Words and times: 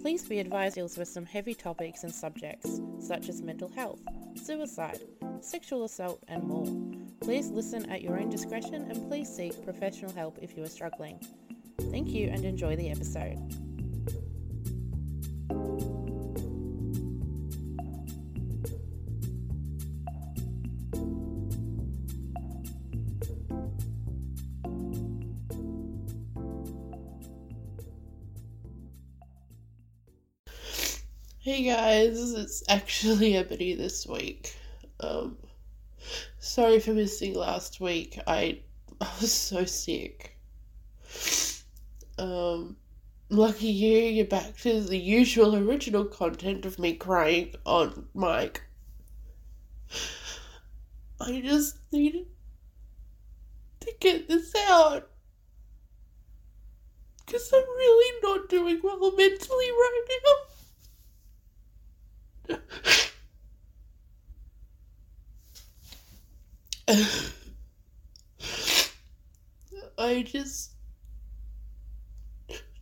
Please 0.00 0.24
be 0.26 0.38
advised 0.38 0.76
deals 0.76 0.96
with 0.96 1.08
some 1.08 1.26
heavy 1.26 1.54
topics 1.54 2.04
and 2.04 2.14
subjects 2.14 2.80
such 2.98 3.28
as 3.28 3.42
mental 3.42 3.68
health, 3.68 4.00
suicide, 4.34 5.00
sexual 5.40 5.84
assault, 5.84 6.22
and 6.26 6.42
more. 6.42 6.66
Please 7.20 7.50
listen 7.50 7.90
at 7.90 8.00
your 8.00 8.18
own 8.18 8.30
discretion 8.30 8.90
and 8.90 9.08
please 9.08 9.28
seek 9.28 9.62
professional 9.62 10.12
help 10.12 10.38
if 10.40 10.56
you 10.56 10.62
are 10.62 10.68
struggling. 10.68 11.20
Thank 11.90 12.08
you 12.08 12.28
and 12.28 12.46
enjoy 12.46 12.76
the 12.76 12.88
episode. 12.88 13.38
Actually 32.68 33.36
Ebony 33.36 33.74
this 33.74 34.06
week. 34.06 34.56
Um, 35.00 35.38
sorry 36.38 36.80
for 36.80 36.92
missing 36.92 37.34
last 37.34 37.80
week. 37.80 38.18
I 38.26 38.60
I 39.00 39.08
was 39.20 39.32
so 39.32 39.64
sick. 39.64 40.36
Um, 42.18 42.76
lucky 43.30 43.68
you, 43.68 43.98
you're 43.98 44.26
back 44.26 44.56
to 44.58 44.80
the 44.80 44.98
usual 44.98 45.56
original 45.56 46.04
content 46.04 46.66
of 46.66 46.78
me 46.78 46.94
crying 46.94 47.54
on 47.64 48.08
mic. 48.14 48.62
I 51.20 51.40
just 51.40 51.76
needed 51.92 52.26
to 53.80 53.92
get 54.00 54.28
this 54.28 54.54
out. 54.54 55.08
Because 57.24 57.52
I'm 57.52 57.60
really 57.60 58.20
not 58.22 58.48
doing 58.48 58.80
well 58.82 58.98
mentally 59.16 59.70
right 59.70 60.02
now. 60.08 60.49
I 69.98 70.22
just 70.22 70.72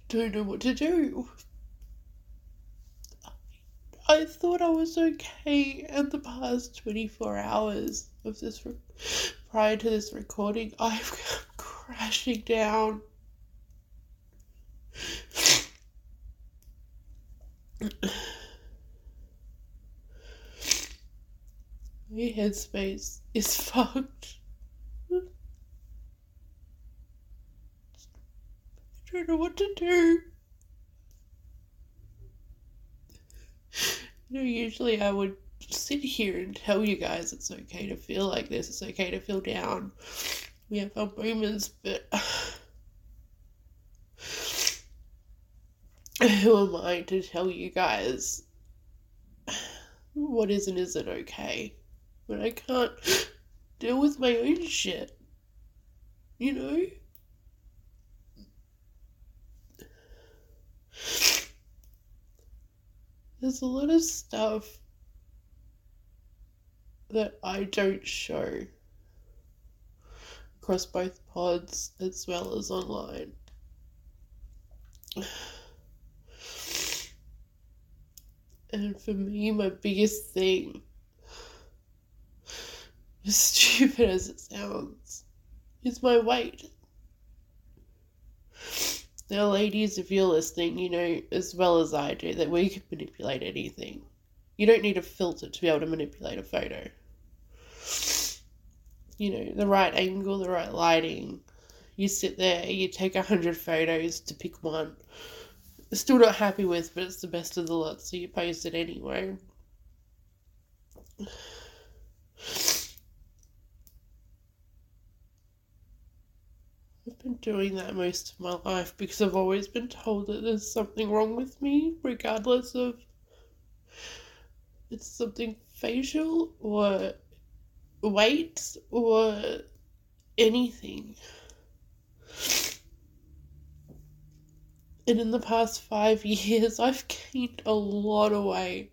don't 0.08 0.34
know 0.34 0.42
what 0.44 0.60
to 0.60 0.72
do. 0.72 1.28
I 4.08 4.24
thought 4.24 4.62
I 4.62 4.70
was 4.70 4.96
okay 4.96 5.86
in 5.88 6.08
the 6.08 6.18
past 6.18 6.78
24 6.78 7.36
hours 7.36 8.08
of 8.24 8.40
this 8.40 8.64
re- 8.64 8.76
prior 9.50 9.76
to 9.76 9.90
this 9.90 10.14
recording. 10.14 10.72
I'm 10.78 11.02
crashing 11.58 12.40
down. 12.46 13.02
My 22.18 22.34
headspace 22.36 23.20
is 23.32 23.56
fucked. 23.60 24.38
I 25.12 25.20
don't 29.12 29.28
know 29.28 29.36
what 29.36 29.56
to 29.56 29.72
do. 29.76 30.22
You 34.28 34.36
know, 34.36 34.40
usually 34.40 35.00
I 35.00 35.12
would 35.12 35.36
sit 35.60 36.00
here 36.00 36.38
and 36.38 36.56
tell 36.56 36.84
you 36.84 36.96
guys 36.96 37.32
it's 37.32 37.52
okay 37.52 37.86
to 37.86 37.94
feel 37.94 38.26
like 38.26 38.48
this, 38.48 38.68
it's 38.68 38.82
okay 38.82 39.12
to 39.12 39.20
feel 39.20 39.40
down. 39.40 39.92
We 40.70 40.78
have 40.78 40.90
our 40.96 41.12
moments, 41.16 41.68
but 41.68 42.12
who 46.42 46.66
am 46.66 46.74
I 46.84 47.02
to 47.02 47.22
tell 47.22 47.48
you 47.48 47.70
guys 47.70 48.42
what 50.14 50.50
is 50.50 50.66
and 50.66 50.78
isn't 50.78 51.08
okay? 51.08 51.74
When 52.28 52.40
I 52.42 52.50
can't 52.50 52.92
deal 53.78 53.98
with 53.98 54.18
my 54.18 54.36
own 54.36 54.66
shit. 54.66 55.18
You 56.36 56.52
know? 56.52 56.84
There's 63.40 63.62
a 63.62 63.66
lot 63.66 63.88
of 63.88 64.02
stuff 64.02 64.66
that 67.08 67.38
I 67.42 67.64
don't 67.64 68.06
show 68.06 68.60
across 70.60 70.84
both 70.84 71.26
pods 71.28 71.92
as 71.98 72.26
well 72.28 72.58
as 72.58 72.70
online. 72.70 73.32
And 78.70 79.00
for 79.00 79.14
me, 79.14 79.50
my 79.50 79.70
biggest 79.70 80.26
thing, 80.34 80.82
stupid 83.34 84.08
as 84.08 84.28
it 84.28 84.40
sounds, 84.40 85.24
is 85.82 86.02
my 86.02 86.18
weight. 86.18 86.70
Now, 89.30 89.48
ladies, 89.50 89.98
if 89.98 90.10
you're 90.10 90.24
listening, 90.24 90.78
you 90.78 90.88
know 90.88 91.20
as 91.30 91.54
well 91.54 91.80
as 91.80 91.92
I 91.92 92.14
do 92.14 92.32
that 92.34 92.48
we 92.48 92.70
can 92.70 92.82
manipulate 92.90 93.42
anything. 93.42 94.02
You 94.56 94.66
don't 94.66 94.82
need 94.82 94.96
a 94.96 95.02
filter 95.02 95.50
to 95.50 95.60
be 95.60 95.68
able 95.68 95.80
to 95.80 95.86
manipulate 95.86 96.38
a 96.38 96.42
photo. 96.42 96.88
You 99.18 99.30
know, 99.30 99.52
the 99.54 99.66
right 99.66 99.94
angle, 99.94 100.38
the 100.38 100.48
right 100.48 100.72
lighting. 100.72 101.40
You 101.96 102.08
sit 102.08 102.38
there, 102.38 102.64
you 102.64 102.88
take 102.88 103.14
a 103.14 103.22
hundred 103.22 103.58
photos 103.58 104.20
to 104.20 104.34
pick 104.34 104.62
one. 104.64 104.96
Still 105.92 106.18
not 106.18 106.36
happy 106.36 106.64
with, 106.64 106.94
but 106.94 107.04
it's 107.04 107.20
the 107.20 107.26
best 107.26 107.58
of 107.58 107.66
the 107.66 107.74
lot, 107.74 108.00
so 108.00 108.16
you 108.16 108.28
post 108.28 108.64
it 108.64 108.74
anyway. 108.74 109.36
I've 117.08 117.18
been 117.20 117.36
doing 117.36 117.76
that 117.76 117.94
most 117.94 118.32
of 118.32 118.40
my 118.40 118.58
life 118.70 118.94
because 118.98 119.22
I've 119.22 119.34
always 119.34 119.66
been 119.66 119.88
told 119.88 120.26
that 120.26 120.42
there's 120.42 120.70
something 120.70 121.10
wrong 121.10 121.36
with 121.36 121.60
me, 121.62 121.94
regardless 122.02 122.74
of 122.74 123.00
it's 124.90 125.06
something 125.06 125.56
facial 125.72 126.52
or 126.60 127.14
weight 128.02 128.76
or 128.90 129.40
anything. 130.36 131.16
And 135.06 135.18
in 135.18 135.30
the 135.30 135.40
past 135.40 135.80
five 135.80 136.24
years, 136.26 136.78
I've 136.78 137.06
gained 137.08 137.62
a 137.64 137.72
lot 137.72 138.34
of 138.34 138.44
weight. 138.44 138.92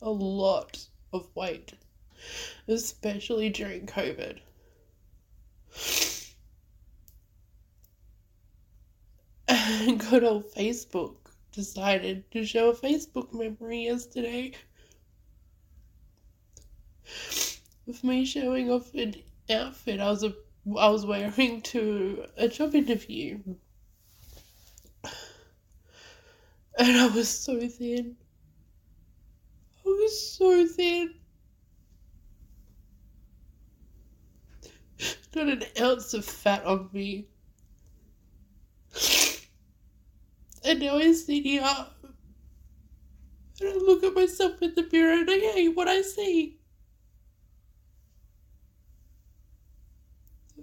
A 0.00 0.10
lot 0.10 0.86
of 1.12 1.28
weight. 1.34 1.74
Especially 2.66 3.50
during 3.50 3.84
COVID. 3.84 4.38
good 10.10 10.24
old 10.24 10.52
Facebook 10.52 11.16
decided 11.52 12.30
to 12.32 12.44
show 12.44 12.70
a 12.70 12.74
Facebook 12.74 13.32
memory 13.32 13.84
yesterday 13.84 14.52
of 17.88 18.02
me 18.04 18.24
showing 18.24 18.70
off 18.70 18.92
an 18.94 19.14
outfit 19.48 20.00
I 20.00 20.10
was 20.10 20.22
a, 20.22 20.34
I 20.78 20.88
was 20.88 21.06
wearing 21.06 21.62
to 21.62 22.26
a 22.36 22.48
job 22.48 22.74
interview. 22.74 23.38
And 26.76 26.96
I 26.96 27.06
was 27.06 27.28
so 27.28 27.60
thin. 27.68 28.16
I 29.86 29.88
was 29.88 30.32
so 30.32 30.66
thin. 30.66 31.14
Not 35.34 35.48
an 35.48 35.62
ounce 35.80 36.14
of 36.14 36.24
fat 36.24 36.64
on 36.64 36.90
me. 36.92 37.28
And 40.64 40.80
now 40.80 40.96
I 40.96 41.12
sit 41.12 41.44
here 41.44 41.60
uh, 41.62 41.84
and 43.60 43.68
I 43.68 43.74
look 43.74 44.02
at 44.02 44.14
myself 44.14 44.62
in 44.62 44.74
the 44.74 44.88
mirror 44.90 45.20
and 45.20 45.30
I 45.30 45.38
hate 45.38 45.76
what 45.76 45.88
I 45.88 46.00
see. 46.00 46.58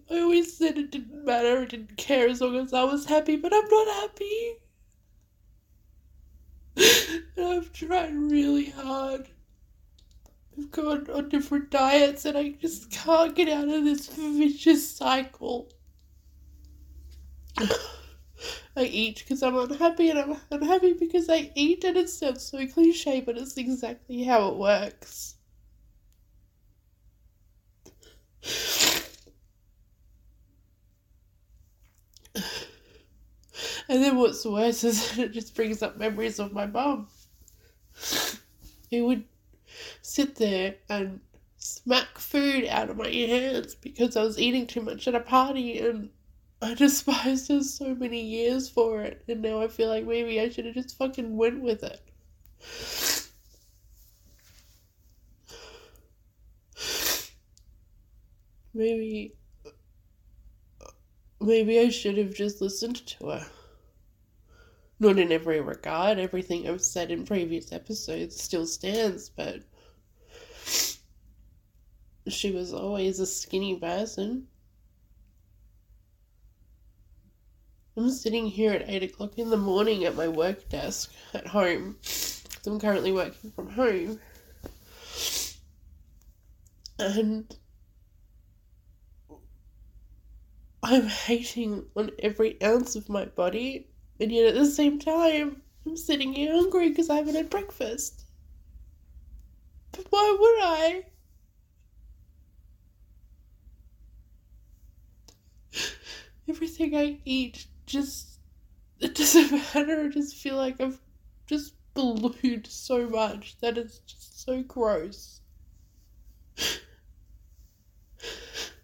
I 0.10 0.20
always 0.20 0.58
said 0.58 0.80
it 0.80 0.92
didn't 0.92 1.24
matter, 1.24 1.62
it 1.62 1.70
didn't 1.70 1.98
care 1.98 2.28
as 2.28 2.42
long 2.42 2.58
as 2.58 2.74
I 2.74 2.84
was 2.84 3.06
happy, 3.06 3.36
but 3.36 3.54
I'm 3.54 3.70
not 3.70 3.88
happy. 4.02 4.56
and 7.38 7.46
I've 7.46 7.72
tried 7.72 8.16
really 8.16 8.72
hard. 8.72 9.30
I've 10.58 10.72
gone 10.72 11.08
on 11.12 11.30
different 11.30 11.70
diets 11.70 12.26
and 12.26 12.36
I 12.38 12.50
just 12.50 12.90
can't 12.90 13.36
get 13.36 13.50
out 13.50 13.70
of 13.70 13.86
this 13.86 14.08
vicious 14.08 14.90
cycle. 14.90 15.72
I 18.76 18.84
eat 18.84 19.20
because 19.20 19.42
I'm 19.44 19.56
unhappy 19.58 20.10
and 20.10 20.20
I'm 20.20 20.38
unhappy 20.52 20.92
because 20.92 21.30
I 21.30 21.52
eat 21.56 21.86
and 21.86 21.96
it 21.96 22.10
sounds 22.10 22.44
so 22.44 22.68
cliche, 22.68 23.22
but 23.22 23.38
it's 23.38 23.56
exactly 23.58 24.24
how 24.24 24.50
it 24.50 24.58
works. 24.58 25.36
And 33.88 34.04
then 34.04 34.18
what's 34.18 34.44
worse 34.46 34.84
is 34.84 35.12
that 35.16 35.26
it 35.26 35.32
just 35.34 35.54
brings 35.56 35.84
up 35.84 35.98
memories 35.98 36.40
of 36.40 36.52
my 36.52 36.66
mum. 36.66 37.08
Who 38.92 39.06
would 39.08 39.24
sit 40.02 40.36
there 40.36 40.76
and 40.90 41.22
smack 41.58 42.18
food 42.20 42.66
out 42.68 42.90
of 42.90 42.98
my 42.98 43.10
hands 43.10 43.76
because 43.76 44.18
I 44.18 44.24
was 44.24 44.40
eating 44.40 44.68
too 44.68 44.82
much 44.82 45.08
at 45.08 45.16
a 45.16 45.22
party 45.22 45.80
and 45.80 46.10
I 46.62 46.76
despised 46.76 47.50
her 47.50 47.62
so 47.62 47.94
many 47.94 48.22
years 48.24 48.70
for 48.70 49.02
it 49.02 49.22
and 49.28 49.42
now 49.42 49.62
I 49.62 49.68
feel 49.68 49.90
like 49.90 50.06
maybe 50.06 50.40
I 50.40 50.48
should 50.48 50.64
have 50.66 50.76
just 50.76 50.96
fucking 50.96 51.36
went 51.36 51.62
with 51.62 51.84
it. 51.84 52.00
Maybe 58.74 59.34
maybe 61.42 61.78
I 61.78 61.90
should 61.90 62.18
have 62.18 62.34
just 62.34 62.62
listened 62.62 63.06
to 63.06 63.28
her. 63.28 63.48
Not 65.02 65.20
in 65.20 65.34
every 65.34 65.60
regard, 65.60 66.18
everything 66.18 66.66
I've 66.66 66.82
said 66.82 67.12
in 67.12 67.26
previous 67.26 67.74
episodes 67.74 68.42
still 68.42 68.66
stands, 68.66 69.28
but 69.30 69.66
she 72.28 72.50
was 72.52 72.74
always 72.74 73.20
a 73.20 73.28
skinny 73.28 73.76
person. 73.78 74.48
I'm 77.98 78.10
sitting 78.10 78.48
here 78.48 78.72
at 78.72 78.90
8 78.90 79.04
o'clock 79.04 79.38
in 79.38 79.50
the 79.50 79.58
morning 79.58 80.06
at 80.06 80.16
my 80.16 80.28
work 80.28 80.70
desk 80.70 81.12
at 81.34 81.48
home. 81.48 81.98
I'm 82.66 82.80
currently 82.80 83.12
working 83.12 83.52
from 83.52 83.70
home. 83.70 84.20
And 86.98 87.54
I'm 90.84 91.08
hating 91.08 91.86
on 91.96 92.12
every 92.20 92.62
ounce 92.64 92.96
of 92.96 93.10
my 93.10 93.26
body, 93.26 93.88
and 94.20 94.32
yet 94.32 94.48
at 94.48 94.56
the 94.56 94.66
same 94.66 94.98
time, 94.98 95.62
I'm 95.86 95.98
sitting 95.98 96.34
here 96.34 96.54
hungry 96.54 96.90
because 96.90 97.10
I 97.10 97.18
haven't 97.18 97.36
had 97.36 97.50
breakfast. 97.50 98.24
But 99.92 100.06
why 100.10 100.38
would 100.40 100.60
I? 100.64 101.06
Everything 106.48 106.96
I 106.96 107.20
eat 107.26 107.66
just 107.86 108.40
it 109.00 109.16
doesn't 109.16 109.52
matter. 109.76 110.06
I 110.06 110.08
just 110.10 110.36
feel 110.36 110.56
like 110.56 110.80
I've 110.80 111.00
just 111.48 111.74
ballooned 111.94 112.68
so 112.68 113.08
much 113.10 113.58
that 113.62 113.78
it's 113.78 114.00
just 114.00 114.42
so 114.44 114.64
gross. 114.64 115.42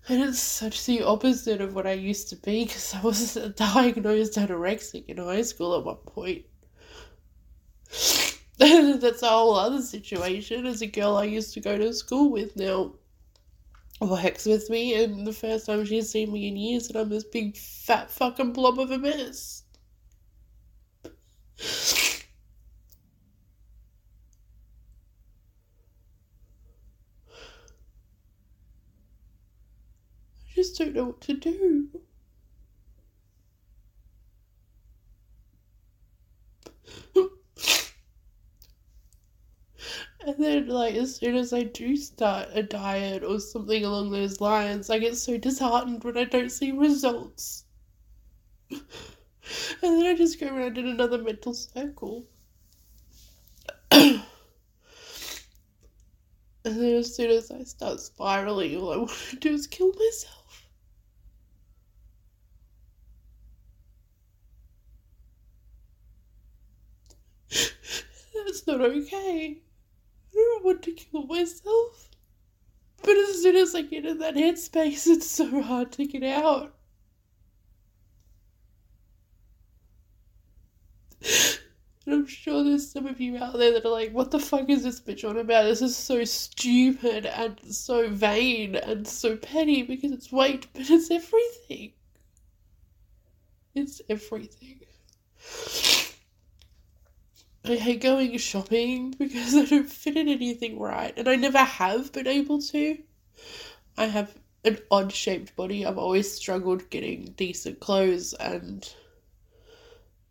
And 0.09 0.23
it's 0.23 0.39
such 0.39 0.85
the 0.85 1.01
opposite 1.01 1.59
of 1.59 1.75
what 1.75 1.85
I 1.85 1.91
used 1.91 2.29
to 2.29 2.37
be 2.37 2.63
because 2.63 2.93
I 2.93 3.01
was 3.01 3.33
diagnosed 3.55 4.35
anorexic 4.35 5.05
in 5.07 5.17
high 5.17 5.41
school 5.41 5.77
at 5.77 5.83
one 5.83 5.97
point. 5.97 6.45
That's 8.57 9.21
a 9.21 9.27
whole 9.27 9.55
other 9.55 9.81
situation. 9.81 10.65
As 10.65 10.81
a 10.81 10.87
girl 10.87 11.17
I 11.17 11.25
used 11.25 11.53
to 11.55 11.59
go 11.59 11.77
to 11.77 11.93
school 11.93 12.31
with 12.31 12.55
now 12.55 12.93
works 14.01 14.45
with 14.45 14.69
me, 14.69 14.93
and 15.03 15.25
the 15.27 15.33
first 15.33 15.65
time 15.67 15.85
she's 15.85 16.09
seen 16.09 16.31
me 16.31 16.47
in 16.47 16.55
years, 16.57 16.87
and 16.87 16.97
I'm 16.97 17.09
this 17.09 17.23
big 17.23 17.55
fat 17.57 18.09
fucking 18.11 18.53
blob 18.53 18.79
of 18.79 18.91
a 18.91 18.97
mess. 18.97 19.63
I 21.59 21.63
just 30.55 30.77
don't 30.77 30.93
know 30.95 31.05
what 31.05 31.21
to 31.21 31.33
do. 31.35 31.89
And 40.19 40.35
then, 40.37 40.67
like, 40.67 40.93
as 40.93 41.15
soon 41.15 41.35
as 41.35 41.51
I 41.53 41.63
do 41.63 41.95
start 41.97 42.49
a 42.53 42.61
diet 42.61 43.23
or 43.23 43.39
something 43.39 43.83
along 43.83 44.11
those 44.11 44.39
lines, 44.39 44.89
I 44.91 44.99
get 44.99 45.17
so 45.17 45.37
disheartened 45.39 46.03
when 46.03 46.17
I 46.17 46.25
don't 46.25 46.51
see 46.51 46.71
results. 46.71 47.65
and 48.69 48.79
then 49.81 50.05
I 50.05 50.15
just 50.15 50.39
go 50.39 50.47
around 50.55 50.77
in 50.77 50.87
another 50.87 51.17
mental 51.21 51.53
circle. 51.53 52.25
and 53.91 54.21
then 56.63 56.95
as 56.95 57.15
soon 57.15 57.31
as 57.31 57.49
I 57.51 57.63
start 57.63 57.99
spiraling, 57.99 58.75
all 58.77 58.93
I 58.93 58.97
want 58.97 59.11
to 59.11 59.35
do 59.39 59.53
is 59.53 59.67
kill 59.67 59.93
myself. 59.93 60.67
That's 68.33 68.67
not 68.67 68.81
okay. 68.81 69.61
I 70.41 70.59
want 70.63 70.83
to 70.83 70.91
kill 70.91 71.23
myself. 71.23 72.09
But 73.03 73.17
as 73.17 73.41
soon 73.41 73.55
as 73.55 73.75
I 73.75 73.81
get 73.81 74.05
in 74.05 74.17
that 74.19 74.35
headspace, 74.35 75.07
it's 75.07 75.27
so 75.27 75.61
hard 75.61 75.91
to 75.93 76.05
get 76.05 76.23
out. 76.23 76.73
And 82.07 82.15
I'm 82.15 82.25
sure 82.25 82.63
there's 82.63 82.89
some 82.89 83.05
of 83.05 83.19
you 83.19 83.37
out 83.37 83.57
there 83.57 83.73
that 83.73 83.85
are 83.85 83.91
like, 83.91 84.13
what 84.13 84.31
the 84.31 84.39
fuck 84.39 84.69
is 84.69 84.83
this 84.83 85.01
bitch 85.01 85.27
on 85.27 85.37
about? 85.37 85.63
This 85.63 85.81
is 85.81 85.95
so 85.95 86.23
stupid 86.23 87.25
and 87.25 87.59
so 87.73 88.09
vain 88.09 88.75
and 88.77 89.05
so 89.05 89.35
petty 89.35 89.83
because 89.83 90.13
it's 90.13 90.31
weight, 90.31 90.67
but 90.73 90.89
it's 90.89 91.11
everything. 91.11 91.91
It's 93.75 94.01
everything. 94.09 94.79
I 97.69 97.75
hate 97.75 98.01
going 98.01 98.37
shopping 98.37 99.11
because 99.11 99.53
I 99.55 99.65
don't 99.65 99.91
fit 99.91 100.17
in 100.17 100.27
anything 100.27 100.79
right, 100.79 101.13
and 101.17 101.27
I 101.27 101.35
never 101.35 101.59
have 101.59 102.11
been 102.11 102.25
able 102.27 102.59
to. 102.61 102.97
I 103.97 104.05
have 104.05 104.35
an 104.63 104.79
odd 104.91 105.11
shaped 105.13 105.55
body. 105.55 105.85
I've 105.85 105.97
always 105.97 106.33
struggled 106.33 106.89
getting 106.89 107.33
decent 107.37 107.79
clothes, 107.79 108.33
and 108.33 108.87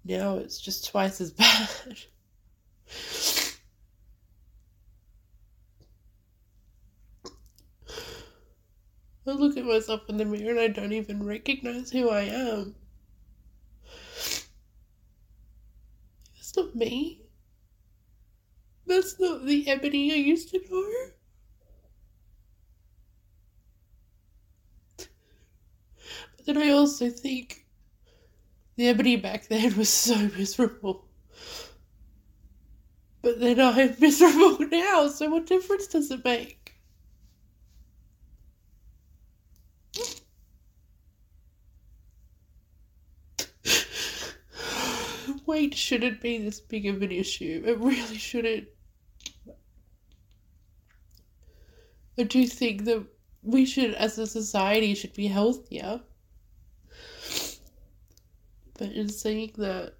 now 0.04 0.36
it's 0.36 0.58
just 0.58 0.88
twice 0.88 1.20
as 1.20 1.30
bad. 1.32 1.98
I 9.26 9.32
look 9.32 9.58
at 9.58 9.66
myself 9.66 10.08
in 10.08 10.16
the 10.16 10.24
mirror 10.24 10.52
and 10.52 10.60
I 10.60 10.68
don't 10.68 10.92
even 10.94 11.22
recognize 11.22 11.90
who 11.90 12.08
I 12.08 12.22
am. 12.22 12.76
It's 16.38 16.56
not 16.56 16.74
me. 16.74 17.25
That's 18.86 19.18
not 19.18 19.44
the 19.44 19.68
Ebony 19.68 20.12
I 20.12 20.16
used 20.16 20.50
to 20.50 20.60
know. 20.70 21.10
But 26.36 26.46
then 26.46 26.58
I 26.58 26.70
also 26.70 27.10
think 27.10 27.66
the 28.76 28.86
Ebony 28.88 29.16
back 29.16 29.48
then 29.48 29.76
was 29.76 29.88
so 29.88 30.16
miserable. 30.16 31.06
But 33.22 33.40
then 33.40 33.60
I'm 33.60 33.96
miserable 34.00 34.58
now, 34.68 35.08
so 35.08 35.28
what 35.30 35.46
difference 35.46 35.88
does 35.88 36.10
it 36.10 36.24
make? 36.24 36.74
Weight 45.46 45.74
shouldn't 45.74 46.20
be 46.20 46.38
this 46.38 46.60
big 46.60 46.86
of 46.86 47.02
an 47.02 47.10
issue. 47.10 47.62
It 47.66 47.78
really 47.80 48.16
shouldn't. 48.18 48.68
I 52.18 52.22
do 52.22 52.46
think 52.46 52.84
that 52.84 53.04
we 53.42 53.64
should, 53.64 53.94
as 53.94 54.18
a 54.18 54.26
society, 54.26 54.94
should 54.94 55.14
be 55.14 55.26
healthier. 55.26 56.00
But 58.78 58.92
in 58.92 59.08
saying 59.08 59.52
that, 59.58 59.94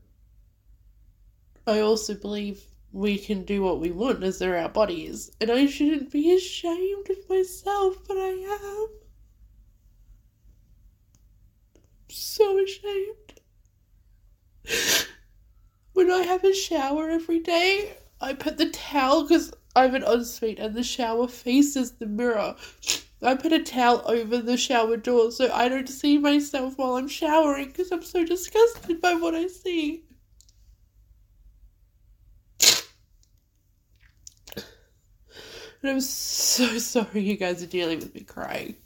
I 1.67 1.81
also 1.81 2.15
believe 2.15 2.65
we 2.93 3.19
can 3.19 3.45
do 3.45 3.63
what 3.63 3.81
we 3.81 3.91
want 3.91 4.23
as 4.23 4.39
they're 4.39 4.57
our 4.57 4.69
bodies, 4.69 5.31
and 5.41 5.51
I 5.51 5.67
shouldn't 5.67 6.11
be 6.11 6.35
ashamed 6.35 7.11
of 7.11 7.29
myself, 7.29 7.97
but 8.07 8.17
I 8.17 8.29
am. 8.29 8.89
so 12.09 12.59
ashamed. 12.63 13.41
When 15.93 16.11
I 16.11 16.23
have 16.23 16.45
a 16.45 16.55
shower 16.55 17.09
every 17.09 17.41
day, 17.41 17.97
I 18.21 18.35
put 18.35 18.59
the 18.59 18.71
towel 18.71 19.23
because 19.23 19.53
I'm 19.77 19.95
an 19.95 20.05
ensuite 20.05 20.59
and 20.59 20.75
the 20.75 20.83
shower 20.83 21.29
faces 21.29 21.93
the 21.93 22.07
mirror. 22.07 22.57
I 23.21 23.35
put 23.35 23.53
a 23.53 23.63
towel 23.63 24.03
over 24.07 24.39
the 24.39 24.57
shower 24.57 24.97
door 24.97 25.31
so 25.31 25.53
I 25.53 25.69
don't 25.69 25.89
see 25.89 26.17
myself 26.17 26.79
while 26.79 26.97
I'm 26.97 27.09
showering 27.09 27.69
because 27.69 27.93
I'm 27.93 28.03
so 28.03 28.25
disgusted 28.25 29.03
by 29.03 29.13
what 29.15 29.35
I 29.35 29.49
see. 29.49 30.05
And 35.83 35.91
I'm 35.91 36.01
so 36.01 36.79
sorry 36.79 37.21
you 37.21 37.37
guys 37.37 37.63
are 37.63 37.67
dealing 37.67 37.99
with 37.99 38.15
me 38.15 38.23
crying. 38.23 38.77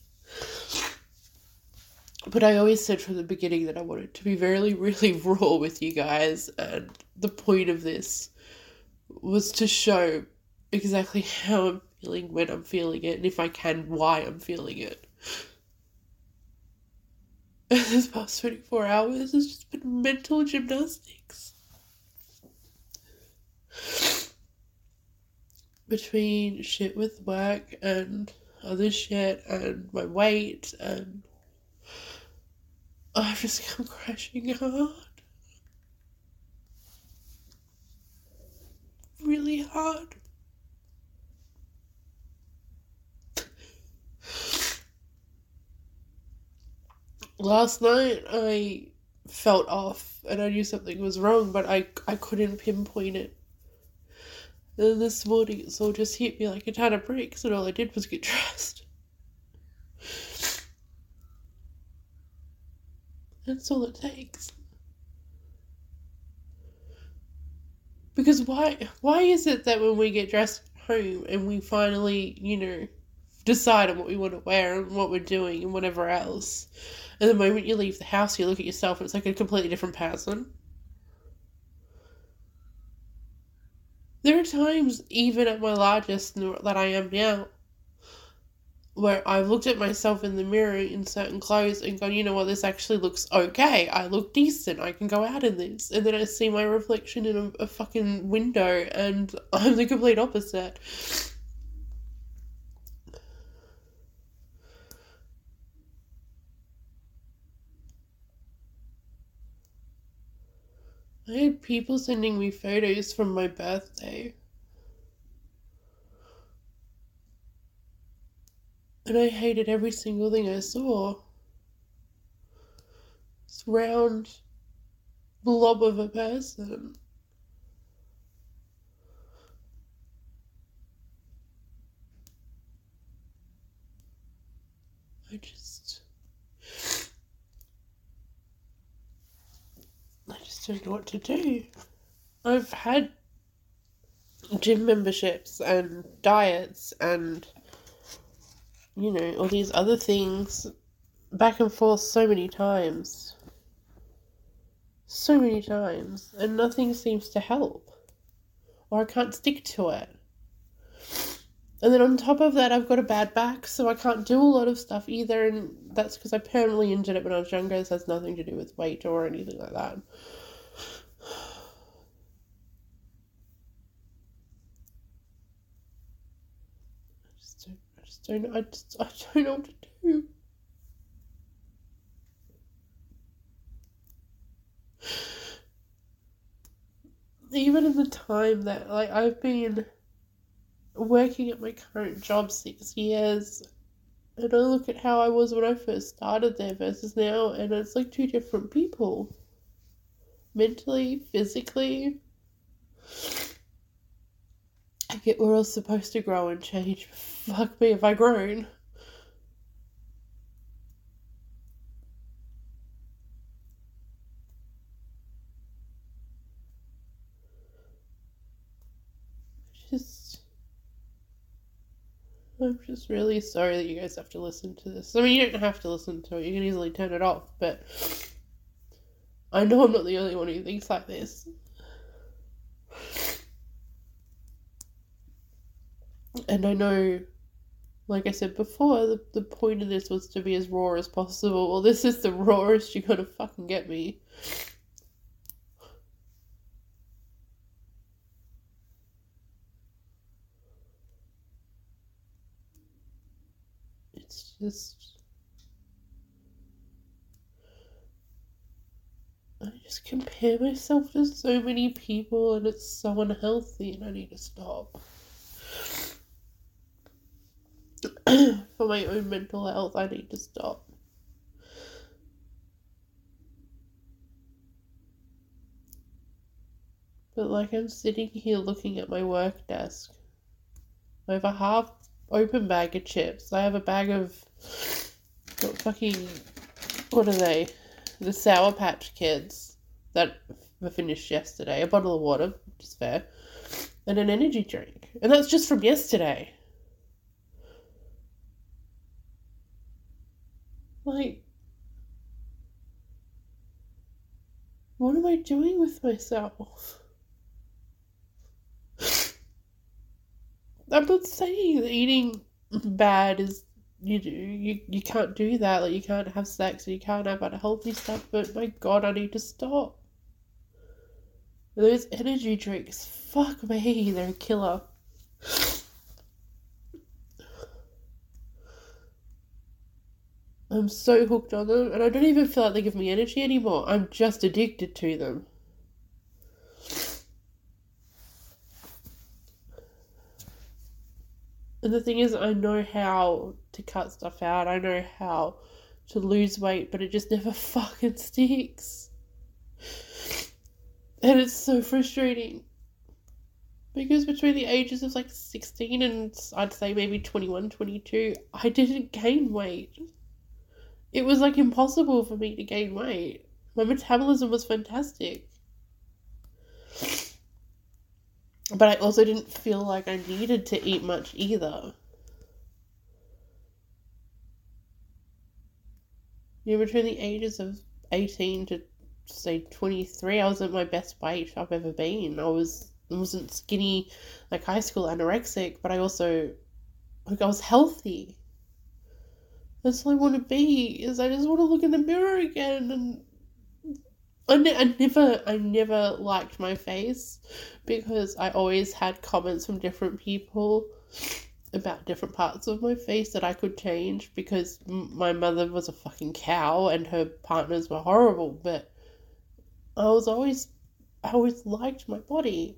but 2.27 2.43
I 2.43 2.57
always 2.57 2.85
said 2.85 3.01
from 3.01 3.15
the 3.15 3.23
beginning 3.23 3.67
that 3.67 3.79
I 3.79 3.83
wanted 3.83 4.13
to 4.15 4.25
be 4.25 4.35
really, 4.35 4.75
really 4.75 5.13
raw 5.25 5.55
with 5.55 5.81
you 5.83 5.93
guys, 5.93 6.49
and 6.59 6.91
the 7.17 7.29
point 7.29 7.71
of 7.71 7.83
this 7.83 8.31
was 9.23 9.53
to 9.53 9.69
show 9.69 10.25
exactly 10.73 11.23
how 11.23 11.69
I'm 11.69 11.81
feeling 12.01 12.33
when 12.33 12.51
I'm 12.51 12.65
feeling 12.65 13.05
it, 13.05 13.17
and 13.17 13.27
if 13.27 13.41
I 13.41 13.49
can, 13.49 13.89
why 13.89 14.21
I'm 14.21 14.39
feeling 14.39 14.79
it. 14.79 15.07
And 17.71 17.81
this 17.87 18.09
past 18.09 18.41
24 18.41 18.87
hours 18.87 19.33
has 19.33 19.47
just 19.47 19.71
been 19.71 20.03
mental 20.03 20.45
gymnastics. 20.45 21.55
Between 25.89 26.63
shit 26.63 26.97
with 26.97 27.23
work 27.25 27.75
and 27.83 28.33
other 28.63 28.91
shit 28.91 29.43
and 29.49 29.89
my 29.93 30.05
weight 30.05 30.75
and 30.79 31.23
I've 33.15 33.41
just 33.41 33.67
come 33.69 33.87
crashing 33.87 34.55
hard. 34.55 34.95
Really 39.21 39.63
hard. 39.63 40.15
Last 47.41 47.81
night 47.81 48.25
I 48.31 48.89
felt 49.27 49.67
off 49.67 50.23
and 50.29 50.43
I 50.43 50.51
knew 50.51 50.63
something 50.63 51.01
was 51.01 51.19
wrong, 51.19 51.53
but 51.53 51.65
I, 51.65 51.87
I 52.07 52.17
couldn't 52.17 52.59
pinpoint 52.59 53.17
it. 53.17 53.35
And 54.77 55.01
this 55.01 55.25
morning 55.25 55.61
it's 55.61 55.81
all 55.81 55.93
just 55.93 56.19
hit 56.19 56.39
me 56.39 56.49
like 56.49 56.67
a 56.67 56.73
ton 56.73 56.93
of 56.93 57.07
bricks, 57.07 57.45
and 57.45 57.55
all 57.55 57.67
I 57.67 57.71
did 57.71 57.95
was 57.95 58.07
get 58.07 58.23
dressed. 58.25 58.85
That's 63.47 63.71
all 63.71 63.85
it 63.85 63.95
takes. 63.95 64.53
Because 68.15 68.43
why 68.43 68.77
why 69.01 69.23
is 69.23 69.47
it 69.47 69.65
that 69.65 69.81
when 69.81 69.97
we 69.97 70.11
get 70.11 70.31
dressed 70.31 70.63
home 70.87 71.25
and 71.27 71.47
we 71.47 71.61
finally, 71.61 72.37
you 72.39 72.57
know, 72.59 72.89
decide 73.51 73.91
on 73.91 73.99
what 73.99 74.07
we 74.07 74.17
want 74.17 74.33
to 74.33 74.39
wear 74.39 74.81
and 74.81 74.95
what 74.95 75.11
we're 75.11 75.21
doing 75.21 75.63
and 75.65 75.73
whatever 75.73 76.09
else, 76.09 76.69
and 77.19 77.29
the 77.29 77.35
moment 77.35 77.67
you 77.67 77.75
leave 77.75 77.99
the 77.99 78.05
house 78.05 78.39
you 78.39 78.47
look 78.47 78.61
at 78.61 78.67
yourself 78.67 79.01
and 79.01 79.07
it's 79.07 79.15
like 79.15 79.27
a 79.27 79.35
completely 79.35 79.69
different 79.69 79.97
person? 79.97 80.47
There 84.23 84.39
are 84.39 84.45
times, 84.45 85.03
even 85.09 85.49
at 85.49 85.61
my 85.61 85.73
largest 85.73 86.35
that 86.37 86.77
I 86.77 86.87
am 86.87 87.09
now, 87.11 87.49
where 88.95 89.27
I've 89.27 89.49
looked 89.49 89.67
at 89.67 89.79
myself 89.79 90.23
in 90.25 90.37
the 90.37 90.45
mirror 90.45 90.77
in 90.77 91.07
certain 91.07 91.41
clothes 91.41 91.81
and 91.81 91.99
gone, 91.99 92.13
you 92.13 92.23
know 92.23 92.35
what, 92.35 92.45
this 92.45 92.65
actually 92.65 92.99
looks 92.99 93.27
okay. 93.33 93.89
I 93.89 94.07
look 94.07 94.35
decent. 94.35 94.79
I 94.79 94.93
can 94.93 95.07
go 95.07 95.25
out 95.25 95.43
in 95.43 95.57
this. 95.57 95.91
And 95.91 96.05
then 96.05 96.15
I 96.15 96.25
see 96.25 96.51
my 96.51 96.63
reflection 96.63 97.25
in 97.27 97.37
a, 97.37 97.63
a 97.63 97.67
fucking 97.67 98.29
window 98.29 98.87
and 98.93 99.35
I'm 99.53 99.77
the 99.77 99.87
complete 99.87 100.19
opposite. 100.19 100.79
I 111.29 111.33
had 111.33 111.63
people 111.63 111.99
sending 111.99 112.39
me 112.39 112.51
photos 112.51 113.13
from 113.13 113.33
my 113.33 113.47
birthday. 113.47 114.35
And 119.07 119.17
I 119.17 119.29
hated 119.29 119.69
every 119.69 119.91
single 119.91 120.31
thing 120.31 120.49
I 120.49 120.61
saw. 120.61 121.21
This 123.47 123.65
round 123.67 124.41
blob 125.43 125.83
of 125.83 125.99
a 125.99 126.09
person. 126.09 126.95
I 135.33 135.37
just. 135.37 136.01
Know 140.69 140.93
what 140.93 141.07
to 141.07 141.19
do. 141.19 141.65
I've 142.45 142.71
had 142.73 143.11
gym 144.61 144.85
memberships 144.85 145.61
and 145.61 146.05
diets 146.23 146.93
and 147.01 147.47
you 148.97 149.11
know, 149.13 149.35
all 149.37 149.49
these 149.49 149.71
other 149.75 149.97
things 149.97 150.67
back 151.33 151.61
and 151.61 151.73
forth 151.73 152.01
so 152.01 152.27
many 152.27 152.49
times. 152.49 153.35
So 155.07 155.41
many 155.41 155.63
times. 155.63 156.33
And 156.37 156.57
nothing 156.57 156.93
seems 156.95 157.31
to 157.31 157.41
help. 157.41 157.91
Or 158.91 159.03
I 159.03 159.05
can't 159.05 159.35
stick 159.35 159.65
to 159.65 159.91
it. 159.91 160.09
And 161.83 161.95
then 161.95 162.03
on 162.03 162.19
top 162.19 162.41
of 162.41 162.55
that, 162.55 162.73
I've 162.73 162.89
got 162.89 162.99
a 162.99 163.03
bad 163.03 163.33
back, 163.33 163.67
so 163.67 163.89
I 163.89 163.95
can't 163.95 164.27
do 164.27 164.39
a 164.39 164.43
lot 164.43 164.69
of 164.69 164.79
stuff 164.79 165.09
either. 165.09 165.47
And 165.47 165.71
that's 165.93 166.19
because 166.19 166.35
I 166.35 166.39
permanently 166.39 166.93
injured 166.93 167.17
it 167.17 167.25
when 167.25 167.33
I 167.33 167.39
was 167.39 167.51
younger. 167.51 167.79
This 167.79 167.89
has 167.89 168.07
nothing 168.07 168.37
to 168.37 168.45
do 168.45 168.55
with 168.55 168.77
weight 168.77 169.07
or 169.07 169.27
anything 169.27 169.59
like 169.59 169.73
that. 169.73 169.99
Don't 178.27 178.57
I 178.57 178.63
just 178.63 178.97
I 179.01 179.09
don't 179.35 179.45
know 179.45 179.55
what 179.55 179.65
to 179.65 179.73
do. 180.03 180.25
Even 187.53 187.85
in 187.85 187.97
the 187.97 188.07
time 188.07 188.63
that 188.63 188.89
like 188.89 189.11
I've 189.11 189.41
been 189.43 189.85
working 190.95 191.51
at 191.51 191.61
my 191.61 191.73
current 191.73 192.21
job 192.21 192.53
six 192.53 192.97
years 192.97 193.63
and 194.37 194.53
I 194.53 194.57
look 194.57 194.89
at 194.89 194.97
how 194.97 195.21
I 195.21 195.29
was 195.29 195.53
when 195.53 195.65
I 195.65 195.75
first 195.75 196.17
started 196.17 196.57
there 196.57 196.75
versus 196.75 197.17
now 197.17 197.51
and 197.53 197.73
it's 197.73 197.97
like 197.97 198.11
two 198.11 198.27
different 198.27 198.71
people. 198.71 199.35
Mentally, 200.55 201.19
physically. 201.33 202.21
I 205.11 205.17
get 205.17 205.41
we're 205.41 205.57
all 205.57 205.65
supposed 205.65 206.13
to 206.13 206.21
grow 206.21 206.49
and 206.49 206.63
change 206.63 207.07
Fuck 207.07 207.81
me 207.81 207.89
if 207.89 208.05
I 208.05 208.15
groan. 208.15 208.69
Just. 219.91 220.43
I'm 222.61 222.79
just 222.87 223.09
really 223.09 223.41
sorry 223.41 223.77
that 223.77 223.87
you 223.87 223.99
guys 223.99 224.15
have 224.15 224.29
to 224.31 224.39
listen 224.39 224.77
to 224.77 224.91
this. 224.91 225.17
I 225.17 225.23
mean, 225.23 225.41
you 225.41 225.51
don't 225.51 225.61
have 225.61 225.81
to 225.81 225.91
listen 225.91 226.23
to 226.23 226.37
it, 226.37 226.47
you 226.47 226.53
can 226.53 226.63
easily 226.63 226.91
turn 226.91 227.13
it 227.13 227.23
off, 227.23 227.51
but. 227.59 227.83
I 229.53 229.65
know 229.65 229.85
I'm 229.85 229.91
not 229.91 230.05
the 230.05 230.19
only 230.19 230.37
one 230.37 230.47
who 230.47 230.63
thinks 230.63 230.89
like 230.89 231.09
this. 231.09 231.49
And 236.51 236.67
I 236.67 236.75
know 236.75 237.21
like 238.11 238.27
I 238.27 238.33
said 238.33 238.57
before, 238.57 239.07
the, 239.07 239.21
the 239.35 239.43
point 239.43 239.83
of 239.83 239.89
this 239.89 240.11
was 240.11 240.27
to 240.31 240.43
be 240.43 240.57
as 240.57 240.69
raw 240.69 240.95
as 240.95 241.07
possible. 241.07 241.71
Well, 241.71 241.81
this 241.81 242.05
is 242.05 242.23
the 242.23 242.33
rawest 242.33 242.95
you're 242.95 243.03
gonna 243.03 243.25
fucking 243.25 243.69
get 243.69 243.89
me. 243.89 244.21
It's 254.15 254.55
just. 254.61 254.97
I 259.63 259.71
just 259.85 260.05
compare 260.05 260.59
myself 260.59 261.13
to 261.13 261.25
so 261.27 261.61
many 261.63 261.91
people 261.91 262.55
and 262.55 262.67
it's 262.67 262.89
so 262.89 263.21
unhealthy 263.21 263.93
and 263.93 264.05
I 264.05 264.11
need 264.11 264.31
to 264.31 264.39
stop. 264.39 265.01
for 268.77 268.87
my 268.87 269.05
own 269.07 269.29
mental 269.29 269.67
health, 269.67 269.97
I 269.97 270.07
need 270.07 270.31
to 270.31 270.37
stop. 270.37 270.87
But 277.37 277.51
like 277.51 277.73
I'm 277.73 277.89
sitting 277.89 278.29
here 278.29 278.59
looking 278.59 278.99
at 278.99 279.09
my 279.09 279.23
work 279.23 279.67
desk. 279.67 280.13
I 281.29 281.35
have 281.35 281.45
a 281.45 281.53
half 281.53 281.91
open 282.31 282.69
bag 282.69 282.97
of 282.97 283.05
chips. 283.05 283.53
I 283.53 283.63
have 283.63 283.75
a 283.75 283.81
bag 283.81 284.11
of 284.11 284.45
what 285.63 285.81
fucking 285.83 286.29
what 287.11 287.29
are 287.29 287.33
they? 287.33 287.69
The 288.21 288.33
Sour 288.33 288.73
Patch 288.73 289.15
Kids 289.15 289.77
that 290.13 290.39
were 290.81 290.91
finished 290.91 291.31
yesterday. 291.31 291.83
A 291.83 291.87
bottle 291.87 292.17
of 292.17 292.23
water, 292.23 292.55
which 292.77 292.87
is 292.87 292.95
fair, 292.95 293.25
and 294.07 294.19
an 294.19 294.29
energy 294.29 294.63
drink, 294.63 295.09
and 295.23 295.33
that's 295.33 295.49
just 295.49 295.69
from 295.69 295.83
yesterday. 295.83 296.53
Like, 301.05 301.43
what 304.99 305.17
am 305.17 305.27
I 305.27 305.37
doing 305.37 305.81
with 305.81 306.03
myself? 306.05 307.01
I'm 310.93 311.07
not 311.07 311.25
saying 311.25 311.81
that 311.81 311.91
eating 311.91 312.41
bad 312.73 313.41
is 313.41 313.65
you 314.03 314.19
do 314.19 314.31
you, 314.31 314.81
you 314.89 315.03
can't 315.03 315.37
do 315.37 315.59
that 315.59 315.83
like 315.83 315.93
you 315.93 316.03
can't 316.03 316.29
have 316.29 316.47
sex 316.47 316.89
you 316.89 316.99
can't 316.99 317.27
have 317.27 317.43
unhealthy 317.43 317.93
stuff 317.93 318.27
but 318.31 318.55
my 318.55 318.67
god 318.81 319.05
i 319.05 319.13
need 319.13 319.33
to 319.33 319.39
stop 319.39 319.99
those 321.77 322.07
energy 322.13 322.57
drinks 322.57 323.05
fuck 323.05 323.63
me 323.65 324.11
they're 324.11 324.31
a 324.31 324.33
killer 324.33 324.81
i'm 330.71 330.89
so 330.89 331.27
hooked 331.27 331.53
on 331.53 331.67
them 331.67 331.93
and 331.93 332.03
i 332.03 332.09
don't 332.09 332.25
even 332.25 332.47
feel 332.47 332.65
like 332.65 332.75
they 332.75 332.83
give 332.83 332.95
me 332.95 333.11
energy 333.11 333.43
anymore 333.43 333.85
i'm 333.89 334.09
just 334.11 334.45
addicted 334.45 334.95
to 334.95 335.17
them 335.17 335.47
And 341.83 341.95
the 341.95 342.01
thing 342.01 342.19
is, 342.19 342.35
I 342.35 342.53
know 342.53 342.83
how 342.83 343.55
to 343.73 343.83
cut 343.83 344.13
stuff 344.13 344.43
out. 344.43 344.69
I 344.69 344.79
know 344.79 345.05
how 345.19 345.57
to 346.09 346.19
lose 346.19 346.59
weight, 346.59 346.91
but 346.93 347.01
it 347.01 347.11
just 347.11 347.31
never 347.31 347.53
fucking 347.53 348.17
sticks. 348.17 349.11
And 351.23 351.41
it's 351.41 351.55
so 351.55 351.81
frustrating. 351.83 352.65
Because 353.95 354.25
between 354.25 354.55
the 354.55 354.67
ages 354.67 355.03
of 355.03 355.15
like 355.15 355.31
16 355.31 356.03
and 356.03 356.35
I'd 356.57 356.73
say 356.73 356.95
maybe 356.95 357.19
21, 357.19 357.71
22, 357.71 358.35
I 358.55 358.69
didn't 358.69 359.13
gain 359.13 359.53
weight. 359.53 359.99
It 361.13 361.25
was 361.25 361.41
like 361.41 361.59
impossible 361.59 362.25
for 362.25 362.37
me 362.37 362.55
to 362.57 362.63
gain 362.63 362.95
weight. 362.95 363.47
My 363.75 363.85
metabolism 363.85 364.51
was 364.51 364.65
fantastic. 364.65 365.49
But 368.75 368.89
I 368.89 368.95
also 368.97 369.25
didn't 369.25 369.51
feel 369.51 369.83
like 369.83 370.07
I 370.07 370.17
needed 370.29 370.67
to 370.67 370.85
eat 370.85 371.03
much 371.03 371.35
either. 371.35 371.95
You 376.65 376.79
know, 376.79 376.85
between 376.85 377.07
the 377.07 377.19
ages 377.19 377.59
of 377.59 377.81
18 378.13 378.67
to 378.67 378.83
say 379.27 379.61
23, 379.71 380.41
I 380.41 380.49
was 380.49 380.63
at 380.63 380.71
my 380.71 380.85
best 380.85 381.21
weight 381.21 381.53
I've 381.57 381.73
ever 381.73 381.93
been. 381.93 382.39
I 382.39 382.45
was 382.45 382.93
I 383.11 383.15
wasn't 383.15 383.53
skinny 383.53 384.09
like 384.53 384.63
high 384.63 384.81
school 384.81 385.07
anorexic, 385.07 385.79
but 385.83 385.91
I 385.91 385.99
also 385.99 386.53
like 387.27 387.43
I 387.43 387.47
was 387.47 387.61
healthy. 387.61 388.37
That's 389.83 390.05
all 390.05 390.13
I 390.13 390.17
want 390.17 390.35
to 390.35 390.41
be. 390.41 391.03
Is 391.03 391.21
I 391.21 391.29
just 391.29 391.49
want 391.49 391.61
to 391.61 391.65
look 391.65 391.83
in 391.83 391.91
the 391.91 391.99
mirror 391.99 392.37
again 392.37 392.91
and 392.91 393.25
I, 394.49 394.57
ne- 394.57 394.77
I 394.77 394.85
never 394.99 395.43
I 395.47 395.57
never 395.59 396.17
liked 396.19 396.59
my 396.59 396.75
face 396.75 397.39
because 397.87 398.37
I 398.37 398.51
always 398.51 398.93
had 398.93 399.23
comments 399.23 399.65
from 399.65 399.79
different 399.79 400.19
people 400.19 400.87
about 401.73 402.05
different 402.05 402.35
parts 402.35 402.67
of 402.67 402.83
my 402.83 402.97
face 402.97 403.33
that 403.33 403.45
I 403.45 403.55
could 403.55 403.79
change 403.79 404.35
because 404.35 404.81
my 404.87 405.33
mother 405.33 405.71
was 405.71 405.89
a 405.89 405.93
fucking 405.93 406.33
cow 406.33 406.89
and 406.89 407.07
her 407.07 407.27
partners 407.27 407.89
were 407.89 408.01
horrible 408.01 408.51
but 408.51 408.91
I 409.97 410.09
was 410.11 410.27
always 410.27 410.67
I 411.23 411.31
always 411.31 411.65
liked 411.65 412.09
my 412.09 412.19
body 412.19 412.77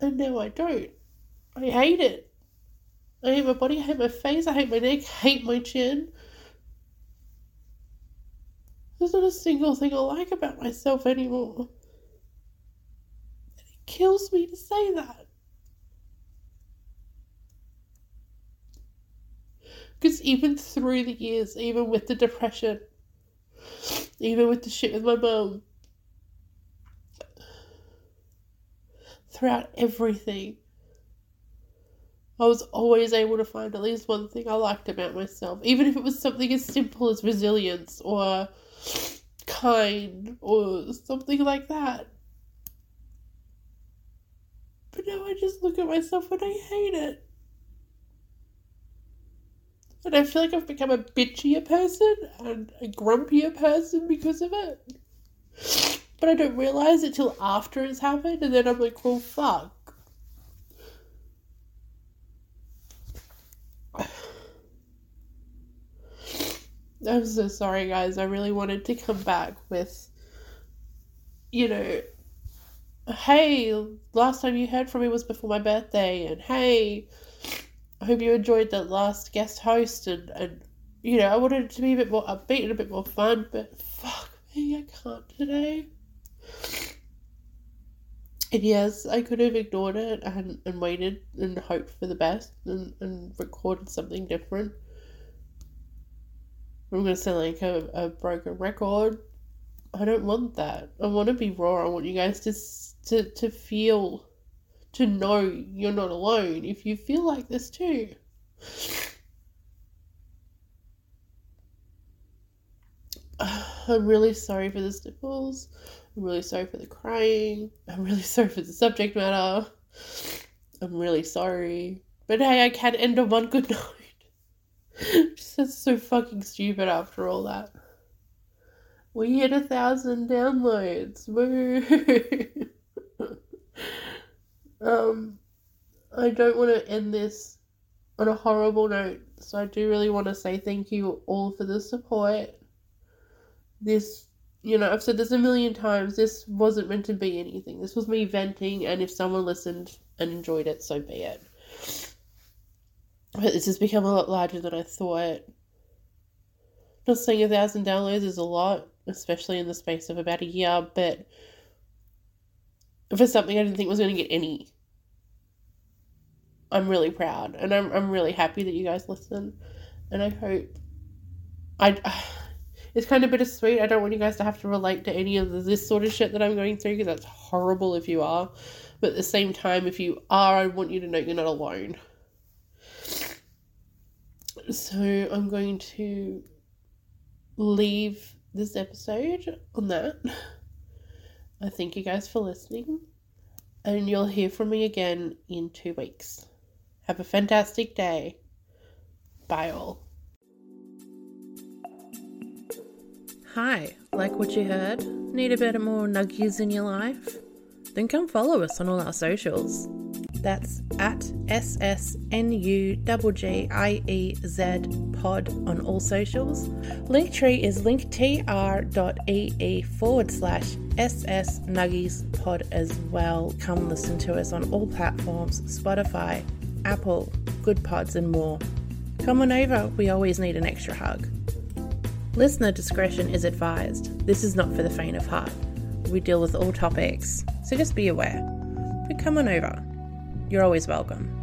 and 0.00 0.16
now 0.16 0.38
I 0.38 0.48
don't 0.48 0.90
I 1.54 1.66
hate 1.66 2.00
it 2.00 2.32
I 3.26 3.34
hate 3.34 3.46
my 3.46 3.52
body 3.52 3.78
I 3.78 3.82
hate 3.82 3.98
my 3.98 4.08
face 4.08 4.46
I 4.46 4.52
hate 4.52 4.70
my 4.70 4.78
neck 4.78 5.00
I 5.00 5.02
hate 5.02 5.44
my 5.44 5.58
chin 5.58 6.12
there's 8.98 9.12
not 9.12 9.24
a 9.24 9.30
single 9.30 9.74
thing 9.74 9.92
I 9.92 9.98
like 9.98 10.32
about 10.32 10.60
myself 10.60 11.06
anymore. 11.06 11.68
And 13.58 13.66
it 13.68 13.86
kills 13.86 14.32
me 14.32 14.46
to 14.46 14.56
say 14.56 14.94
that. 14.94 15.26
Because 19.98 20.22
even 20.22 20.56
through 20.56 21.04
the 21.04 21.12
years, 21.12 21.56
even 21.56 21.88
with 21.88 22.06
the 22.06 22.14
depression, 22.14 22.80
even 24.18 24.48
with 24.48 24.62
the 24.62 24.70
shit 24.70 24.92
with 24.92 25.04
my 25.04 25.16
mum, 25.16 25.62
throughout 29.30 29.70
everything, 29.76 30.56
I 32.38 32.44
was 32.44 32.62
always 32.62 33.12
able 33.12 33.38
to 33.38 33.44
find 33.44 33.74
at 33.74 33.80
least 33.80 34.08
one 34.08 34.28
thing 34.28 34.48
I 34.48 34.54
liked 34.54 34.88
about 34.88 35.14
myself, 35.14 35.60
even 35.62 35.86
if 35.86 35.96
it 35.96 36.02
was 36.02 36.20
something 36.20 36.52
as 36.52 36.64
simple 36.64 37.08
as 37.08 37.24
resilience 37.24 38.02
or 38.04 38.48
kind 39.46 40.36
or 40.42 40.92
something 40.92 41.42
like 41.42 41.68
that. 41.68 42.08
But 44.90 45.06
now 45.06 45.24
I 45.24 45.34
just 45.40 45.62
look 45.62 45.78
at 45.78 45.86
myself 45.86 46.30
and 46.30 46.40
I 46.42 46.52
hate 46.52 46.94
it. 46.94 47.26
And 50.04 50.14
I 50.14 50.24
feel 50.24 50.42
like 50.42 50.54
I've 50.54 50.66
become 50.66 50.90
a 50.90 50.98
bitchier 50.98 51.64
person 51.64 52.14
and 52.38 52.72
a 52.80 52.88
grumpier 52.88 53.54
person 53.54 54.06
because 54.06 54.40
of 54.40 54.52
it. 54.52 54.98
But 56.20 56.28
I 56.28 56.34
don't 56.34 56.56
realize 56.56 57.02
it 57.02 57.14
till 57.14 57.36
after 57.40 57.84
it's 57.84 57.98
happened, 57.98 58.42
and 58.42 58.54
then 58.54 58.68
I'm 58.68 58.78
like, 58.78 59.04
well, 59.04 59.18
fuck. 59.18 59.75
I'm 67.06 67.26
so 67.26 67.48
sorry, 67.48 67.88
guys. 67.88 68.18
I 68.18 68.24
really 68.24 68.52
wanted 68.52 68.84
to 68.86 68.94
come 68.94 69.22
back 69.22 69.56
with, 69.68 70.08
you 71.52 71.68
know, 71.68 72.02
hey, 73.08 73.86
last 74.12 74.42
time 74.42 74.56
you 74.56 74.66
heard 74.66 74.88
from 74.88 75.02
me 75.02 75.08
was 75.08 75.24
before 75.24 75.50
my 75.50 75.58
birthday, 75.58 76.26
and 76.26 76.40
hey, 76.40 77.08
I 78.00 78.04
hope 78.04 78.20
you 78.20 78.32
enjoyed 78.32 78.70
the 78.70 78.84
last 78.84 79.32
guest 79.32 79.58
host, 79.58 80.06
and, 80.06 80.30
and 80.30 80.62
you 81.02 81.18
know, 81.18 81.28
I 81.28 81.36
wanted 81.36 81.64
it 81.64 81.70
to 81.70 81.82
be 81.82 81.92
a 81.92 81.96
bit 81.96 82.10
more 82.10 82.24
upbeat 82.24 82.62
and 82.62 82.72
a 82.72 82.76
bit 82.76 82.90
more 82.90 83.04
fun, 83.04 83.46
but 83.52 83.80
fuck 83.80 84.30
me, 84.54 84.76
I 84.76 84.86
can't 85.02 85.28
today. 85.28 85.88
And 88.52 88.62
yes, 88.62 89.06
I 89.06 89.22
could 89.22 89.40
have 89.40 89.56
ignored 89.56 89.96
it 89.96 90.22
and, 90.22 90.60
and 90.64 90.80
waited 90.80 91.20
and 91.36 91.58
hoped 91.58 91.90
for 91.90 92.06
the 92.06 92.14
best 92.14 92.52
and, 92.64 92.94
and 93.00 93.34
recorded 93.38 93.88
something 93.88 94.26
different. 94.26 94.72
I'm 96.92 97.02
gonna 97.02 97.16
sound 97.16 97.38
like 97.38 97.62
a, 97.62 97.90
a 97.94 98.08
broken 98.08 98.52
record. 98.54 99.18
I 99.92 100.04
don't 100.04 100.24
want 100.24 100.54
that. 100.56 100.90
I 101.02 101.06
want 101.06 101.28
to 101.28 101.34
be 101.34 101.50
raw. 101.50 101.84
I 101.84 101.88
want 101.88 102.04
you 102.04 102.14
guys 102.14 102.40
to 102.40 102.52
to 103.08 103.30
to 103.30 103.50
feel, 103.50 104.26
to 104.92 105.06
know 105.06 105.40
you're 105.40 105.92
not 105.92 106.10
alone. 106.10 106.64
If 106.64 106.86
you 106.86 106.96
feel 106.96 107.26
like 107.26 107.48
this 107.48 107.70
too. 107.70 108.14
I'm 113.40 114.06
really 114.06 114.34
sorry 114.34 114.70
for 114.70 114.80
the 114.80 114.92
sniffles. 114.92 115.68
I'm 116.16 116.22
really 116.22 116.42
sorry 116.42 116.66
for 116.66 116.76
the 116.76 116.86
crying. 116.86 117.70
I'm 117.88 118.04
really 118.04 118.22
sorry 118.34 118.48
for 118.48 118.60
the 118.60 118.72
subject 118.72 119.16
matter. 119.16 119.66
I'm 120.80 120.94
really 120.94 121.22
sorry. 121.22 122.02
But 122.26 122.40
hey, 122.40 122.64
I 122.64 122.70
can 122.70 122.94
end 122.94 123.18
on 123.18 123.28
one 123.28 123.46
good 123.46 123.70
note. 123.70 123.94
That's 125.56 125.78
so 125.78 125.96
fucking 125.96 126.42
stupid 126.42 126.88
after 126.88 127.28
all 127.28 127.42
that. 127.44 127.70
We 129.14 129.38
hit 129.38 129.52
a 129.52 129.60
thousand 129.60 130.28
downloads. 130.28 131.28
Woo! 131.28 131.82
um, 134.80 135.38
I 136.16 136.30
don't 136.30 136.56
want 136.56 136.74
to 136.74 136.88
end 136.88 137.12
this 137.12 137.58
on 138.18 138.28
a 138.28 138.34
horrible 138.34 138.88
note, 138.88 139.20
so 139.38 139.58
I 139.58 139.66
do 139.66 139.88
really 139.88 140.10
want 140.10 140.26
to 140.26 140.34
say 140.34 140.56
thank 140.58 140.90
you 140.90 141.22
all 141.26 141.50
for 141.52 141.64
the 141.64 141.80
support. 141.80 142.50
This, 143.80 144.28
you 144.62 144.78
know, 144.78 144.90
I've 144.90 145.02
said 145.02 145.18
this 145.18 145.32
a 145.32 145.38
million 145.38 145.74
times. 145.74 146.16
This 146.16 146.46
wasn't 146.48 146.88
meant 146.88 147.04
to 147.06 147.14
be 147.14 147.38
anything. 147.38 147.80
This 147.80 147.96
was 147.96 148.08
me 148.08 148.24
venting, 148.24 148.86
and 148.86 149.02
if 149.02 149.10
someone 149.10 149.44
listened 149.44 149.98
and 150.18 150.30
enjoyed 150.32 150.66
it, 150.66 150.82
so 150.82 151.00
be 151.00 151.22
it. 151.22 151.42
But 153.36 153.52
this 153.52 153.66
has 153.66 153.78
become 153.78 154.04
a 154.04 154.12
lot 154.12 154.30
larger 154.30 154.60
than 154.60 154.72
I 154.72 154.82
thought. 154.82 155.42
Not 157.06 157.18
saying 157.18 157.42
a 157.42 157.48
thousand 157.48 157.84
downloads 157.84 158.24
is 158.24 158.38
a 158.38 158.42
lot, 158.42 158.88
especially 159.06 159.58
in 159.58 159.68
the 159.68 159.74
space 159.74 160.08
of 160.08 160.16
about 160.16 160.40
a 160.40 160.46
year, 160.46 160.86
but 160.94 161.26
for 163.14 163.26
something 163.26 163.58
I 163.58 163.62
didn't 163.62 163.76
think 163.76 163.90
was 163.90 163.98
going 163.98 164.16
to 164.16 164.22
get 164.22 164.32
any. 164.32 164.68
I'm 166.72 166.88
really 166.88 167.10
proud, 167.10 167.54
and 167.54 167.74
I'm 167.74 167.92
I'm 167.92 168.10
really 168.10 168.32
happy 168.32 168.62
that 168.64 168.72
you 168.72 168.84
guys 168.84 169.08
listen, 169.08 169.58
and 170.10 170.22
I 170.22 170.30
hope. 170.30 170.78
I. 171.78 172.22
It's 172.94 173.06
kind 173.06 173.24
of 173.24 173.30
bittersweet. 173.30 173.82
I 173.82 173.86
don't 173.86 174.00
want 174.00 174.14
you 174.14 174.18
guys 174.18 174.38
to 174.38 174.44
have 174.44 174.58
to 174.62 174.68
relate 174.68 175.04
to 175.04 175.12
any 175.12 175.36
of 175.36 175.66
this 175.66 175.86
sort 175.86 176.02
of 176.02 176.14
shit 176.14 176.32
that 176.32 176.42
I'm 176.42 176.54
going 176.54 176.78
through 176.78 176.92
because 176.92 177.06
that's 177.06 177.26
horrible 177.26 177.94
if 177.94 178.08
you 178.08 178.22
are. 178.22 178.50
But 179.02 179.10
at 179.10 179.16
the 179.16 179.22
same 179.22 179.52
time, 179.52 179.86
if 179.86 180.00
you 180.00 180.22
are, 180.30 180.56
I 180.56 180.66
want 180.68 180.90
you 180.90 181.00
to 181.00 181.06
know 181.06 181.18
you're 181.18 181.34
not 181.34 181.44
alone. 181.44 181.98
So 184.70 184.98
I'm 185.30 185.48
going 185.48 185.78
to 185.96 186.42
leave 187.56 188.34
this 188.52 188.74
episode 188.74 189.60
on 189.76 189.86
that. 189.88 190.16
I 191.62 191.68
thank 191.68 191.94
you 191.94 192.02
guys 192.02 192.26
for 192.26 192.40
listening, 192.40 193.00
and 193.84 194.10
you'll 194.10 194.26
hear 194.26 194.50
from 194.50 194.70
me 194.70 194.84
again 194.84 195.36
in 195.48 195.70
two 195.70 195.94
weeks. 195.94 196.44
Have 197.02 197.20
a 197.20 197.24
fantastic 197.24 197.94
day. 197.94 198.38
Bye, 199.46 199.70
all. 199.70 200.02
Hi, 203.54 203.94
like 204.12 204.32
what 204.32 204.50
you 204.50 204.64
heard? 204.64 205.06
Need 205.06 205.52
a 205.52 205.56
bit 205.56 205.80
more 205.80 206.08
nuggies 206.08 206.58
in 206.58 206.70
your 206.70 206.84
life? 206.84 207.36
Then 207.94 208.08
come 208.08 208.26
follow 208.26 208.62
us 208.62 208.80
on 208.80 208.88
all 208.88 209.00
our 209.00 209.12
socials. 209.12 209.88
That's 210.46 210.80
at 211.00 211.18
SSNUGGIEZ 211.48 213.02
pod 215.20 215.48
on 215.66 215.80
all 215.80 215.98
socials. 215.98 216.68
Linktree 217.08 217.64
is 217.64 217.82
linktr.ee 217.82 219.82
forward 219.82 220.30
slash 220.30 220.76
SS 220.98 221.58
Nuggiez 221.62 222.44
pod 222.44 222.62
as 222.70 222.96
well. 223.10 223.56
Come 223.58 223.88
listen 223.88 224.18
to 224.18 224.34
us 224.34 224.52
on 224.52 224.70
all 224.70 224.86
platforms 224.86 225.62
Spotify, 225.62 226.44
Apple, 226.84 227.32
Goodpods, 227.62 228.14
and 228.14 228.30
more. 228.30 228.60
Come 229.24 229.42
on 229.42 229.50
over, 229.50 229.88
we 229.96 230.10
always 230.10 230.38
need 230.38 230.54
an 230.54 230.64
extra 230.64 230.94
hug. 230.94 231.26
Listener 232.36 232.70
discretion 232.70 233.34
is 233.34 233.42
advised. 233.42 234.24
This 234.24 234.44
is 234.44 234.54
not 234.54 234.72
for 234.76 234.84
the 234.84 234.90
faint 234.90 235.16
of 235.16 235.26
heart. 235.26 235.50
We 236.10 236.20
deal 236.20 236.40
with 236.40 236.54
all 236.54 236.72
topics, 236.72 237.44
so 237.64 237.76
just 237.76 237.96
be 237.96 238.06
aware. 238.06 238.40
But 239.08 239.18
come 239.18 239.38
on 239.38 239.48
over. 239.48 239.82
You're 240.48 240.62
always 240.62 240.86
welcome. 240.86 241.35